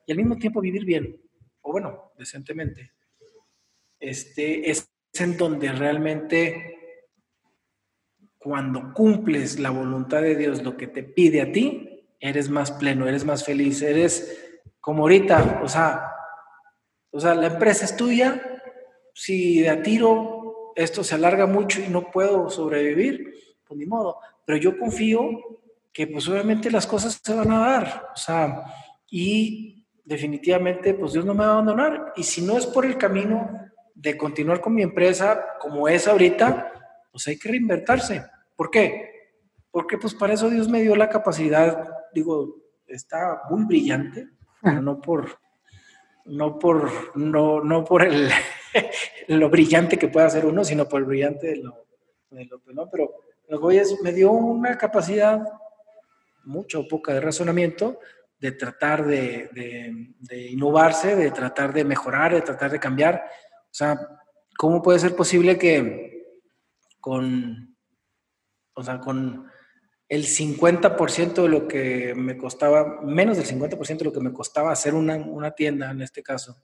[0.06, 1.20] y al mismo tiempo vivir bien,
[1.60, 2.92] o bueno, decentemente,
[4.00, 6.76] este, es en donde realmente
[8.38, 13.08] cuando cumples la voluntad de Dios, lo que te pide a ti, eres más pleno,
[13.08, 16.12] eres más feliz, eres como ahorita, o sea,
[17.10, 18.62] o sea, la empresa es tuya,
[19.12, 24.18] si de a tiro esto se alarga mucho y no puedo sobrevivir, pues ni modo.
[24.44, 25.57] Pero yo confío
[25.98, 28.10] que pues obviamente las cosas se van a dar.
[28.14, 28.62] O sea,
[29.10, 32.12] y definitivamente pues Dios no me va a abandonar.
[32.14, 33.50] Y si no es por el camino
[33.96, 36.70] de continuar con mi empresa como es ahorita,
[37.10, 38.24] pues hay que reinventarse.
[38.54, 39.10] ¿Por qué?
[39.72, 44.28] Porque pues para eso Dios me dio la capacidad, digo, está muy brillante,
[44.62, 45.40] pero no por
[46.26, 48.30] no por, no, no por el,
[49.26, 51.86] lo brillante que pueda ser uno, sino por el brillante de lo,
[52.30, 52.88] de lo ¿no?
[52.88, 53.14] Pero
[53.48, 55.40] lo que es, me dio una capacidad,
[56.48, 58.00] mucho o poca de razonamiento,
[58.38, 59.50] de tratar de,
[60.50, 63.24] innovarse, de tratar de mejorar, de tratar de cambiar.
[63.64, 63.98] O sea,
[64.56, 66.36] ¿cómo puede ser posible que
[67.00, 67.76] con,
[68.74, 69.46] o sea, con
[70.08, 74.72] el 50% de lo que me costaba, menos del 50% de lo que me costaba
[74.72, 76.56] hacer una, una, tienda en este caso.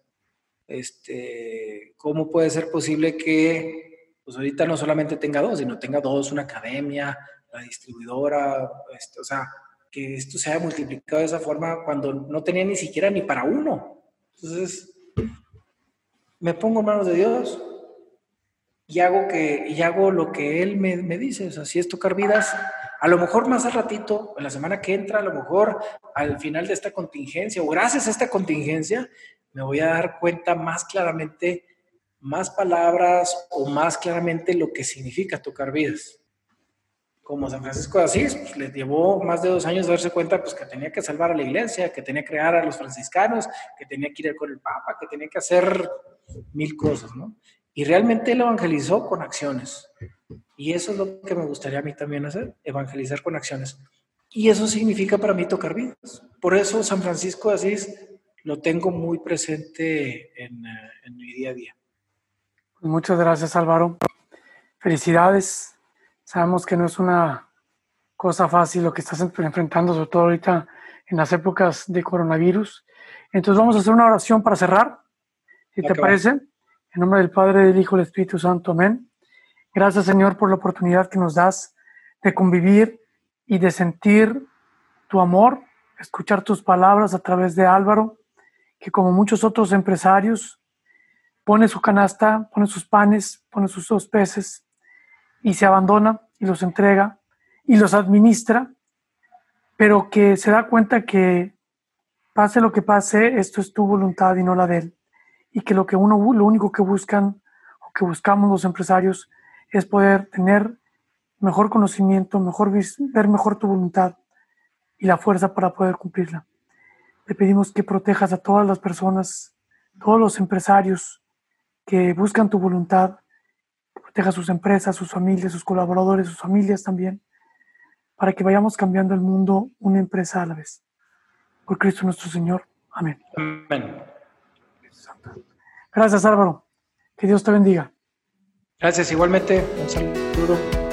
[0.66, 3.84] Este, ¿Cómo puede ser posible que
[4.24, 7.18] pues ahorita no solamente tenga dos, sino tenga dos, una academia,
[7.52, 9.46] la distribuidora, este, o sea,
[9.94, 13.44] que esto se haya multiplicado de esa forma cuando no tenía ni siquiera ni para
[13.44, 14.02] uno?
[14.34, 14.92] Entonces,
[16.40, 17.62] me pongo en manos de Dios
[18.88, 21.88] y hago, que, y hago lo que Él me, me dice, o sea, si es
[21.88, 22.52] tocar vidas,
[23.00, 25.78] a lo mejor más al ratito, en la semana que entra, a lo mejor
[26.12, 29.08] al final de esta contingencia o gracias a esta contingencia,
[29.52, 31.64] me voy a dar cuenta más claramente,
[32.18, 36.23] más palabras o más claramente lo que significa tocar vidas.
[37.24, 40.54] Como San Francisco de Asís, pues, les llevó más de dos años darse cuenta pues,
[40.54, 43.48] que tenía que salvar a la iglesia, que tenía que crear a los franciscanos,
[43.78, 45.90] que tenía que ir con el Papa, que tenía que hacer
[46.52, 47.34] mil cosas, ¿no?
[47.72, 49.90] Y realmente él evangelizó con acciones.
[50.56, 53.80] Y eso es lo que me gustaría a mí también hacer, evangelizar con acciones.
[54.30, 56.22] Y eso significa para mí tocar vidas.
[56.40, 57.88] Por eso San Francisco de Asís
[58.44, 61.76] lo tengo muy presente en, eh, en mi día a día.
[62.80, 63.96] Muchas gracias Álvaro.
[64.78, 65.73] Felicidades.
[66.34, 67.48] Sabemos que no es una
[68.16, 70.66] cosa fácil lo que estás enfrentando, sobre todo ahorita
[71.06, 72.84] en las épocas de coronavirus.
[73.30, 74.98] Entonces vamos a hacer una oración para cerrar,
[75.76, 76.30] si te parece.
[76.30, 78.72] En nombre del Padre, del Hijo y del Espíritu Santo.
[78.72, 79.08] Amén.
[79.72, 81.76] Gracias Señor por la oportunidad que nos das
[82.20, 83.00] de convivir
[83.46, 84.44] y de sentir
[85.06, 85.60] tu amor,
[86.00, 88.18] escuchar tus palabras a través de Álvaro,
[88.80, 90.60] que como muchos otros empresarios
[91.44, 94.66] pone su canasta, pone sus panes, pone sus dos peces
[95.40, 97.18] y se abandona y los entrega
[97.64, 98.72] y los administra,
[99.76, 101.54] pero que se da cuenta que
[102.34, 104.96] pase lo que pase, esto es tu voluntad y no la de él.
[105.50, 107.40] Y que lo que uno, lo único que buscan
[107.80, 109.30] o que buscamos los empresarios
[109.70, 110.78] es poder tener
[111.38, 114.16] mejor conocimiento, mejor ver mejor tu voluntad
[114.98, 116.46] y la fuerza para poder cumplirla.
[117.26, 119.54] Le pedimos que protejas a todas las personas,
[120.00, 121.22] todos los empresarios
[121.86, 123.18] que buscan tu voluntad,
[124.14, 127.20] proteja sus empresas, sus familias, sus colaboradores, sus familias también,
[128.14, 130.84] para que vayamos cambiando el mundo una empresa a la vez.
[131.64, 132.64] Por Cristo nuestro Señor.
[132.92, 133.20] Amén.
[133.36, 134.02] Amén.
[135.92, 136.64] Gracias Álvaro.
[137.16, 137.92] Que Dios te bendiga.
[138.78, 139.64] Gracias igualmente.
[139.82, 140.83] Un saludo.